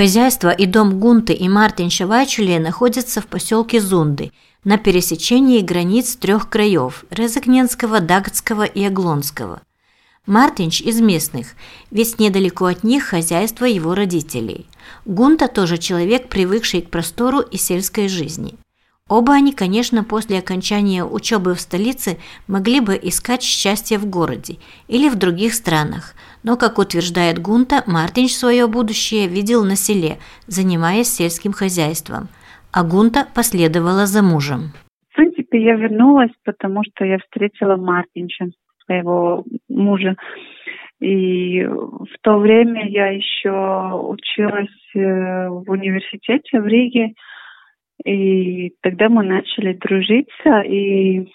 Хозяйство 0.00 0.48
и 0.48 0.64
дом 0.64 0.98
Гунты 0.98 1.34
и 1.34 1.46
Мартин 1.46 1.90
Шавайчуле 1.90 2.58
находятся 2.58 3.20
в 3.20 3.26
поселке 3.26 3.82
Зунды 3.82 4.32
на 4.64 4.78
пересечении 4.78 5.60
границ 5.60 6.16
трех 6.16 6.48
краев– 6.48 7.04
Резакненского, 7.10 8.00
Дагтского 8.00 8.62
и 8.62 8.82
Оглонского. 8.82 9.60
Мартинч 10.24 10.80
из 10.80 11.02
местных, 11.02 11.48
ведь 11.90 12.18
недалеко 12.18 12.64
от 12.64 12.82
них 12.82 13.04
хозяйство 13.04 13.66
его 13.66 13.94
родителей. 13.94 14.66
Гунта 15.04 15.48
тоже 15.48 15.76
человек, 15.76 16.30
привыкший 16.30 16.80
к 16.80 16.88
простору 16.88 17.40
и 17.40 17.58
сельской 17.58 18.08
жизни. 18.08 18.54
Оба 19.10 19.34
они, 19.34 19.52
конечно, 19.52 20.04
после 20.04 20.38
окончания 20.38 21.04
учебы 21.04 21.54
в 21.54 21.60
столице 21.60 22.18
могли 22.46 22.78
бы 22.80 22.94
искать 22.94 23.42
счастье 23.42 23.98
в 23.98 24.08
городе 24.08 24.54
или 24.86 25.08
в 25.08 25.18
других 25.18 25.52
странах, 25.54 26.14
но, 26.44 26.56
как 26.56 26.78
утверждает 26.78 27.40
Гунта, 27.40 27.82
Мартинч 27.88 28.30
свое 28.30 28.68
будущее 28.68 29.26
видел 29.26 29.64
на 29.64 29.74
селе, 29.74 30.18
занимаясь 30.46 31.08
сельским 31.08 31.50
хозяйством, 31.50 32.28
а 32.72 32.84
Гунта 32.84 33.26
последовала 33.34 34.06
за 34.06 34.22
мужем. 34.22 34.70
В 35.10 35.16
принципе, 35.16 35.60
я 35.60 35.74
вернулась, 35.74 36.30
потому 36.44 36.84
что 36.84 37.04
я 37.04 37.18
встретила 37.18 37.74
Мартинча, 37.74 38.46
своего 38.84 39.44
мужа. 39.68 40.14
И 41.00 41.64
в 41.64 42.14
то 42.22 42.38
время 42.38 42.86
я 42.88 43.08
еще 43.08 43.50
училась 43.50 44.94
э, 44.94 45.48
в 45.48 45.68
университете 45.68 46.60
в 46.60 46.66
Риге, 46.66 47.14
и 48.04 48.74
тогда 48.82 49.08
мы 49.08 49.24
начали 49.24 49.74
дружиться, 49.74 50.60
и 50.60 51.26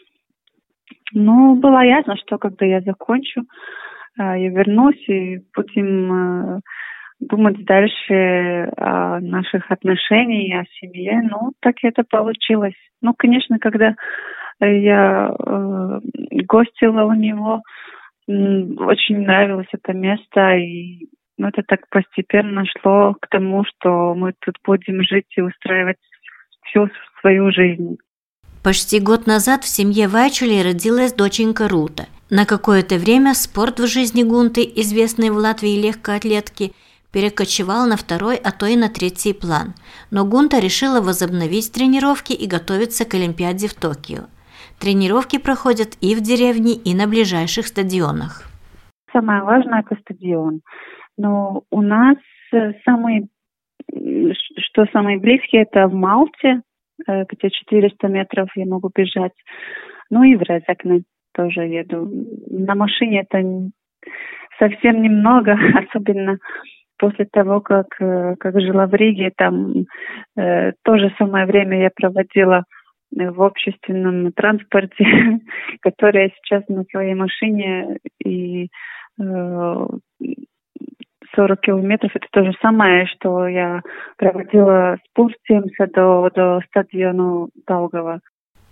ну, 1.13 1.55
было 1.55 1.83
ясно, 1.83 2.15
что 2.17 2.37
когда 2.37 2.65
я 2.65 2.81
закончу, 2.81 3.41
э, 3.41 4.23
я 4.23 4.49
вернусь 4.49 5.07
и 5.07 5.39
будем 5.55 6.13
э, 6.57 6.59
думать 7.19 7.63
дальше 7.65 8.71
о 8.77 9.19
наших 9.21 9.71
отношениях, 9.71 10.63
о 10.63 10.85
семье. 10.85 11.21
Ну, 11.23 11.51
так 11.61 11.75
это 11.83 12.03
получилось. 12.03 12.75
Ну, 13.01 13.13
конечно, 13.17 13.59
когда 13.59 13.95
я 14.59 15.29
э, 15.37 15.99
гостила 16.43 17.03
у 17.03 17.13
него, 17.13 17.61
очень 18.27 19.19
нравилось 19.21 19.67
это 19.71 19.93
место, 19.93 20.55
и 20.55 21.07
ну, 21.37 21.49
это 21.49 21.61
так 21.63 21.87
постепенно 21.89 22.63
шло 22.65 23.15
к 23.21 23.27
тому, 23.29 23.63
что 23.65 24.15
мы 24.15 24.33
тут 24.39 24.55
будем 24.65 25.03
жить 25.03 25.31
и 25.37 25.41
устраивать 25.41 25.97
всю 26.65 26.89
свою 27.21 27.51
жизнь. 27.51 27.97
Почти 28.63 28.99
год 28.99 29.27
назад 29.27 29.63
в 29.63 29.67
семье 29.67 30.07
Вайчулей 30.07 30.63
родилась 30.63 31.13
доченька 31.13 31.67
Рута. 31.67 32.05
На 32.29 32.45
какое-то 32.45 32.95
время 32.95 33.35
спорт 33.35 33.79
в 33.79 33.87
жизни 33.87 34.23
Гунты, 34.23 34.61
известной 34.63 35.29
в 35.29 35.37
Латвии 35.37 35.79
легкоатлетки, 35.79 36.71
перекочевал 37.13 37.87
на 37.87 37.95
второй, 37.95 38.35
а 38.35 38.51
то 38.51 38.65
и 38.65 38.75
на 38.75 38.89
третий 38.89 39.33
план. 39.33 39.75
Но 40.09 40.25
Гунта 40.25 40.59
решила 40.59 40.99
возобновить 41.01 41.71
тренировки 41.71 42.33
и 42.33 42.47
готовиться 42.47 43.05
к 43.05 43.13
Олимпиаде 43.13 43.67
в 43.67 43.75
Токио. 43.75 44.23
Тренировки 44.79 45.37
проходят 45.37 45.95
и 46.01 46.15
в 46.15 46.21
деревне, 46.21 46.73
и 46.73 46.93
на 46.95 47.07
ближайших 47.07 47.67
стадионах. 47.67 48.43
Самое 49.13 49.43
важное– 49.43 49.85
это 49.89 49.95
стадион. 50.01 50.61
Но 51.17 51.63
у 51.69 51.81
нас 51.81 52.17
э, 52.51 52.73
самый 52.83 53.29
что 53.91 54.85
самый 54.91 55.17
близкий, 55.17 55.57
это 55.57 55.87
в 55.87 55.93
Малте, 55.93 56.61
э, 57.07 57.25
где 57.29 57.49
400 57.49 58.07
метров 58.07 58.49
я 58.55 58.65
могу 58.65 58.89
бежать. 58.93 59.33
Ну 60.09 60.23
и 60.23 60.35
в 60.35 60.41
Резекне 60.41 61.03
тоже 61.33 61.61
еду. 61.61 62.09
На 62.49 62.75
машине 62.75 63.21
это 63.21 63.43
совсем 64.59 65.01
немного, 65.01 65.57
особенно 65.89 66.37
после 66.97 67.25
того, 67.25 67.61
как, 67.61 67.87
э, 67.99 68.35
как 68.39 68.59
жила 68.59 68.87
в 68.87 68.93
Риге, 68.93 69.31
там 69.35 69.73
э, 70.37 70.71
то 70.83 70.97
же 70.97 71.13
самое 71.17 71.45
время 71.45 71.81
я 71.81 71.89
проводила 71.93 72.63
в 73.11 73.41
общественном 73.43 74.31
транспорте, 74.33 75.05
который 75.81 76.33
сейчас 76.37 76.67
на 76.67 76.83
своей 76.85 77.13
машине 77.13 77.97
и 78.23 78.69
э, 79.21 79.87
40 81.35 81.59
километров 81.61 82.11
это 82.15 82.27
то 82.31 82.43
же 82.43 82.53
самое, 82.61 83.05
что 83.07 83.47
я 83.47 83.81
проводила 84.17 84.97
спустимся 85.09 85.87
до, 85.93 86.29
до 86.33 86.61
стадиона 86.67 87.47
Долгова. 87.67 88.21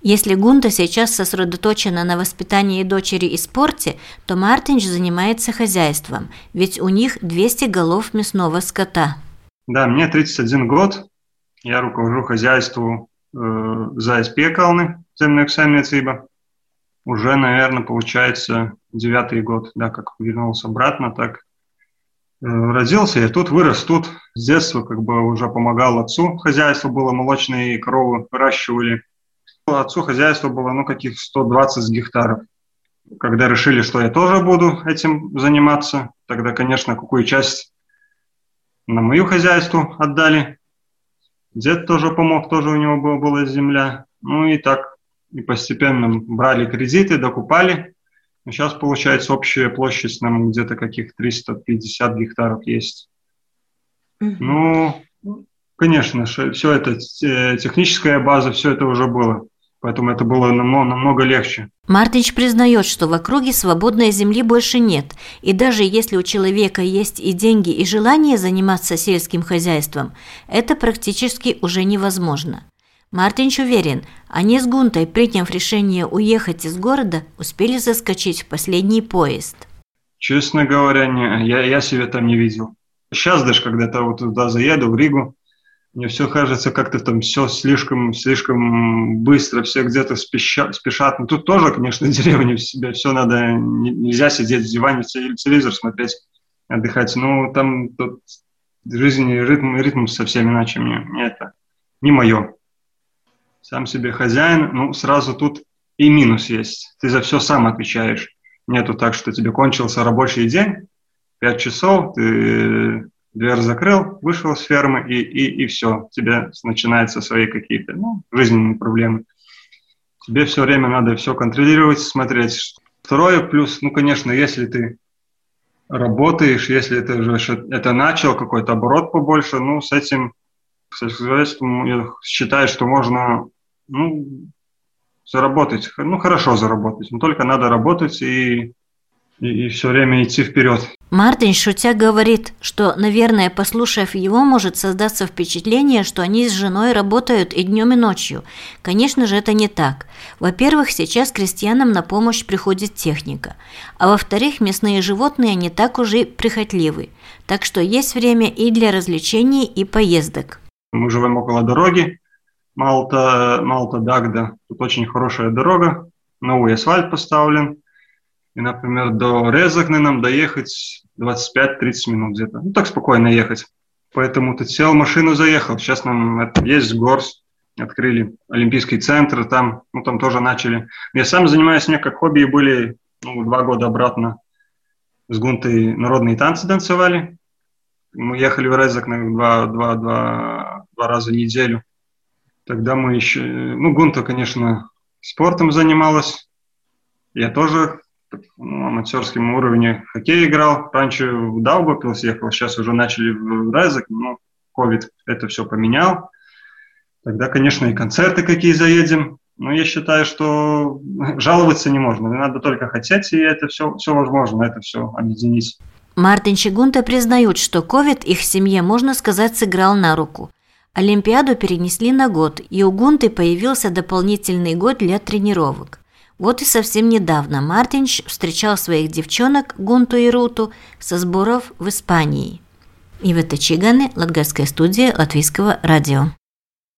Если 0.02 0.36
Гунда 0.36 0.70
сейчас 0.70 1.16
сосредоточена 1.16 2.04
на 2.04 2.18
воспитании 2.18 2.84
дочери 2.84 3.26
и 3.26 3.38
спорте, 3.38 3.96
то 4.26 4.36
Мартинч 4.36 4.84
занимается 4.86 5.54
хозяйством, 5.54 6.28
ведь 6.54 6.80
у 6.82 6.90
них 6.90 7.18
200 7.22 7.70
голов 7.70 8.14
мясного 8.14 8.60
скота. 8.60 9.16
Да, 9.68 9.88
мне 9.88 10.08
31 10.08 10.68
год. 10.68 11.06
Я 11.64 11.80
руковожу 11.80 12.24
хозяйством 12.24 13.08
э, 13.34 13.38
за 13.96 14.22
Пекалны, 14.36 15.06
земных 15.18 15.50
самецыба. 15.50 16.28
Уже, 17.06 17.38
наверное, 17.38 17.84
получается 17.84 18.74
девятый 18.92 19.42
год, 19.42 19.72
да, 19.74 19.90
как 19.90 20.08
вернулся 20.20 20.68
обратно, 20.68 21.12
так 21.12 21.40
Э, 21.44 21.53
родился 22.44 23.20
я 23.20 23.30
тут, 23.30 23.50
вырос 23.50 23.84
тут. 23.84 24.10
С 24.36 24.46
детства 24.46 24.84
как 24.84 25.02
бы 25.02 25.22
уже 25.22 25.48
помогал 25.48 26.00
отцу. 26.00 26.38
Хозяйство 26.38 26.90
было, 26.90 27.12
молочные 27.12 27.78
коровы 27.78 28.28
выращивали. 28.30 29.04
Отцу 29.66 30.02
хозяйство 30.02 30.50
было, 30.50 30.72
ну, 30.72 30.86
каких 30.86 31.20
120 31.20 31.90
гектаров. 31.94 32.42
Когда 33.20 33.48
решили, 33.48 33.82
что 33.82 34.02
я 34.02 34.10
тоже 34.10 34.44
буду 34.44 34.82
этим 34.86 35.38
заниматься, 35.40 36.12
тогда, 36.28 36.52
конечно, 36.52 36.96
какую 36.96 37.24
часть 37.24 37.74
на 38.88 39.02
мою 39.02 39.26
хозяйство 39.26 39.96
отдали. 39.98 40.58
Дед 41.54 41.86
тоже 41.86 42.12
помог, 42.12 42.50
тоже 42.50 42.70
у 42.70 42.76
него 42.76 42.98
была, 42.98 43.18
была 43.18 43.46
земля. 43.46 44.06
Ну 44.22 44.48
и 44.48 44.58
так, 44.58 44.98
и 45.32 45.42
постепенно 45.42 46.10
брали 46.10 46.70
кредиты, 46.70 47.18
докупали. 47.18 47.94
Сейчас, 48.46 48.74
получается, 48.74 49.34
общая 49.34 49.70
площадь 49.70 50.22
нам 50.22 50.52
где-то 50.52 50.76
каких 50.76 51.16
350 51.16 52.18
гектаров 52.18 52.66
есть. 52.66 53.10
Mm-hmm. 54.22 54.36
Ну, 54.40 55.04
конечно, 55.78 56.26
все 56.26 56.72
это, 56.72 56.96
техническая 56.96 58.20
база, 58.20 58.52
все 58.52 58.72
это 58.72 58.86
уже 58.86 59.08
было. 59.08 59.48
Поэтому 59.80 60.12
это 60.12 60.24
было 60.24 60.48
намного, 60.48 60.86
намного 60.86 61.24
легче. 61.24 61.68
Мартич 61.90 62.34
признает, 62.34 62.86
что 62.86 63.08
в 63.08 63.14
округе 63.14 63.52
свободной 63.52 64.12
земли 64.12 64.42
больше 64.42 64.80
нет. 64.80 65.14
И 65.42 65.52
даже 65.52 65.84
если 65.84 66.16
у 66.16 66.24
человека 66.24 66.82
есть 66.82 67.20
и 67.20 67.34
деньги, 67.34 67.72
и 67.72 67.86
желание 67.86 68.38
заниматься 68.38 68.96
сельским 68.96 69.42
хозяйством, 69.42 70.14
это 70.48 70.78
практически 70.78 71.58
уже 71.62 71.84
невозможно. 71.84 72.64
Мартинч 73.14 73.60
уверен, 73.60 74.02
они 74.28 74.60
с 74.60 74.66
Гунтой, 74.66 75.06
приняв 75.06 75.52
решение 75.52 76.08
уехать 76.08 76.66
из 76.66 76.76
города, 76.76 77.22
успели 77.38 77.78
заскочить 77.78 78.42
в 78.42 78.48
последний 78.48 79.04
поезд. 79.04 79.56
Честно 80.18 80.66
говоря, 80.66 81.06
не, 81.06 81.48
я, 81.48 81.62
я 81.62 81.80
себя 81.80 82.08
там 82.08 82.26
не 82.26 82.36
видел. 82.36 82.74
Сейчас 83.14 83.44
даже 83.44 83.62
когда-то 83.62 84.02
вот 84.02 84.18
туда 84.18 84.50
заеду, 84.50 84.90
в 84.90 84.96
Ригу, 84.96 85.36
мне 85.94 86.08
все 86.08 86.28
кажется, 86.28 86.72
как-то 86.72 87.00
там 87.00 87.22
все 87.22 87.48
слишком, 87.48 88.16
слишком 88.16 89.20
быстро, 89.20 89.62
все 89.62 89.84
где-то 89.84 90.16
спешат. 90.16 90.74
спешат. 90.74 91.20
Ну, 91.20 91.28
тут 91.28 91.46
тоже, 91.46 91.72
конечно, 91.72 92.08
деревня 92.12 92.56
в 92.56 92.62
себе, 92.62 92.94
все 92.94 93.12
надо, 93.12 93.52
нельзя 93.52 94.32
сидеть 94.32 94.66
в 94.66 94.72
диване, 94.72 95.04
телевизор 95.04 95.72
смотреть, 95.72 96.16
отдыхать. 96.68 97.16
Ну, 97.16 97.54
там 97.54 97.90
тут 97.90 98.22
жизнь, 98.90 99.32
ритм, 99.32 99.76
ритм 99.76 100.08
совсем 100.08 100.50
иначе 100.50 100.80
мне, 100.80 100.98
мне 100.98 101.28
это 101.28 101.52
не 102.02 102.12
мое 102.12 102.56
сам 103.64 103.86
себе 103.86 104.12
хозяин, 104.12 104.72
ну, 104.74 104.94
сразу 104.94 105.34
тут 105.34 105.64
и 105.98 106.10
минус 106.10 106.50
есть. 106.50 106.96
Ты 107.00 107.10
за 107.10 107.22
все 107.22 107.40
сам 107.40 107.66
отвечаешь. 107.66 108.36
Нету 108.68 108.94
так, 108.94 109.14
что 109.14 109.32
тебе 109.32 109.52
кончился 109.52 110.04
рабочий 110.04 110.48
день, 110.50 110.88
пять 111.40 111.62
часов, 111.62 112.14
ты 112.14 113.10
дверь 113.34 113.60
закрыл, 113.62 114.20
вышел 114.22 114.56
с 114.56 114.62
фермы, 114.64 115.06
и, 115.10 115.22
и, 115.22 115.64
и 115.64 115.68
все. 115.68 116.10
Тебе 116.12 116.52
начинаются 116.64 117.22
свои 117.22 117.48
какие-то 117.48 117.94
ну, 117.94 118.24
жизненные 118.32 118.76
проблемы. 118.76 119.24
Тебе 120.26 120.46
все 120.46 120.64
время 120.64 120.90
надо 120.90 121.16
все 121.16 121.34
контролировать, 121.34 122.00
смотреть. 122.00 122.76
Второе 123.02 123.42
плюс, 123.42 123.82
ну, 123.82 123.92
конечно, 123.92 124.32
если 124.32 124.66
ты 124.66 124.98
работаешь, 125.88 126.70
если 126.70 127.00
ты 127.00 127.18
уже 127.18 127.66
это 127.72 127.94
начал, 127.94 128.36
какой-то 128.36 128.74
оборот 128.74 129.14
побольше, 129.14 129.60
ну, 129.60 129.82
с 129.82 129.94
этим, 129.94 130.34
с 130.94 131.02
этим 131.02 131.86
я 131.86 132.10
считаю, 132.24 132.68
что 132.68 132.86
можно 132.86 133.48
ну, 133.88 134.26
заработать, 135.26 135.90
ну, 135.98 136.18
хорошо 136.18 136.56
заработать, 136.58 137.12
но 137.12 137.20
только 137.20 137.44
надо 137.44 137.70
работать 137.70 138.22
и 138.22 138.74
и, 139.40 139.66
и 139.66 139.70
все 139.70 139.90
время 139.90 140.24
идти 140.24 140.44
вперед. 140.44 140.82
Мартин, 141.10 141.54
шутя, 141.54 141.94
говорит, 141.94 142.54
что, 142.60 142.96
наверное, 142.96 143.50
послушав 143.50 144.16
его, 144.16 144.44
может 144.44 144.78
создаться 144.78 145.28
впечатление, 145.28 146.04
что 146.04 146.22
они 146.22 146.48
с 146.48 146.54
женой 146.54 146.94
работают 146.94 147.54
и 147.54 147.64
днем, 147.64 147.94
и 147.94 147.96
ночью. 147.96 148.44
Конечно 148.82 149.28
же, 149.28 149.36
это 149.36 149.54
не 149.54 149.68
так. 149.68 150.08
Во-первых, 150.40 150.90
сейчас 150.90 151.32
крестьянам 151.32 151.92
на 151.92 152.02
помощь 152.02 152.46
приходит 152.46 152.96
техника. 152.96 153.56
А 154.00 154.08
во-вторых, 154.08 154.60
мясные 154.60 155.02
животные 155.02 155.56
не 155.56 155.70
так 155.70 156.00
уже 156.00 156.26
прихотливы. 156.26 157.10
Так 157.46 157.64
что 157.64 157.82
есть 157.82 158.16
время 158.16 158.48
и 158.48 158.72
для 158.72 158.92
развлечений, 158.92 159.66
и 159.66 159.84
поездок. 159.84 160.60
Мы 160.92 161.10
живем 161.10 161.38
около 161.38 161.64
дороги. 161.64 162.20
Малта, 162.76 163.60
Малта 163.64 164.00
Дагда. 164.00 164.56
Тут 164.68 164.82
очень 164.82 165.06
хорошая 165.06 165.52
дорога. 165.52 166.10
Новый 166.42 166.74
асфальт 166.74 167.12
поставлен. 167.12 167.78
И, 168.56 168.62
например, 168.62 169.12
до 169.12 169.50
Резакны 169.50 170.00
нам 170.00 170.22
доехать 170.22 171.04
25-30 171.20 171.32
минут 172.08 172.36
где-то. 172.36 172.60
Ну, 172.62 172.72
так 172.74 172.88
спокойно 172.88 173.28
ехать. 173.28 173.66
Поэтому 174.14 174.56
ты 174.56 174.66
сел 174.66 174.94
машину, 174.94 175.34
заехал. 175.34 175.78
Сейчас 175.80 176.06
нам 176.06 176.52
есть 176.64 176.94
Горс, 176.96 177.44
открыли 177.80 178.36
Олимпийский 178.50 179.00
центр, 179.00 179.46
там, 179.46 179.84
ну, 179.92 180.04
там 180.04 180.20
тоже 180.20 180.40
начали. 180.40 180.88
Я 181.14 181.26
сам 181.26 181.48
занимаюсь, 181.48 181.88
мне 181.88 181.98
как 181.98 182.18
хобби 182.18 182.44
были 182.44 182.98
ну, 183.24 183.44
два 183.44 183.64
года 183.64 183.88
обратно 183.88 184.38
с 185.30 185.40
Гунтой 185.40 185.96
народные 185.96 186.38
танцы 186.38 186.68
танцевали. 186.68 187.38
Мы 188.14 188.38
ехали 188.38 188.68
в 188.68 188.78
Резак 188.78 189.08
на 189.08 189.32
два, 189.32 189.66
два, 189.66 189.96
два, 189.96 190.86
два 190.96 191.08
раза 191.08 191.32
в 191.32 191.34
неделю. 191.34 191.84
Тогда 192.66 192.96
мы 192.96 193.16
еще... 193.16 193.42
Ну, 193.42 193.94
Гунта, 193.94 194.24
конечно, 194.24 194.90
спортом 195.22 195.72
занималась. 195.72 196.48
Я 197.34 197.50
тоже 197.50 198.00
ну, 198.58 198.88
аматерском 198.88 199.54
уровне 199.56 200.04
хоккей 200.08 200.46
играл. 200.46 200.90
Раньше 200.94 201.32
в 201.32 201.62
Даугавпилс 201.62 202.24
ехал, 202.24 202.52
сейчас 202.52 202.78
уже 202.78 202.94
начали 202.94 203.32
в 203.32 203.72
Райзек, 203.72 204.06
но 204.10 204.38
ковид 204.74 205.10
это 205.26 205.48
все 205.48 205.66
поменял. 205.66 206.30
Тогда, 207.24 207.48
конечно, 207.48 207.86
и 207.86 207.94
концерты 207.94 208.44
какие 208.44 208.74
заедем. 208.74 209.38
Но 209.58 209.72
я 209.72 209.86
считаю, 209.86 210.26
что 210.26 211.00
жаловаться 211.38 211.90
не 211.90 212.00
можно. 212.00 212.30
Надо 212.30 212.60
только 212.60 212.88
хотеть, 212.88 213.32
и 213.34 213.38
это 213.38 213.68
все, 213.68 213.96
все 213.96 214.14
возможно, 214.14 214.64
это 214.64 214.80
все 214.82 215.12
объединить. 215.16 215.78
Мартин 216.16 216.56
Чигунта 216.56 217.02
признают, 217.02 217.58
что 217.58 217.82
ковид 217.82 218.24
их 218.24 218.42
семье, 218.42 218.82
можно 218.82 219.14
сказать, 219.14 219.58
сыграл 219.58 219.96
на 219.96 220.16
руку. 220.16 220.52
Олимпиаду 220.94 221.56
перенесли 221.56 222.12
на 222.12 222.30
год, 222.30 222.62
и 222.70 222.84
у 222.84 222.92
Гунты 222.92 223.32
появился 223.32 223.90
дополнительный 223.90 224.76
год 224.76 225.00
для 225.00 225.18
тренировок. 225.18 226.00
Вот 226.38 226.62
и 226.62 226.66
совсем 226.66 227.10
недавно 227.10 227.62
Мартинш 227.62 228.22
встречал 228.28 228.78
своих 228.78 229.12
девчонок 229.12 229.74
Гунту 229.78 230.18
и 230.18 230.30
Руту 230.30 230.72
со 231.00 231.18
сборов 231.18 231.72
в 231.80 231.88
Испании. 231.90 232.62
Ивета 233.22 233.58
Чиганы, 233.58 234.12
Латгальская 234.16 234.68
студия 234.68 235.16
Латвийского 235.18 235.80
радио. 235.82 236.32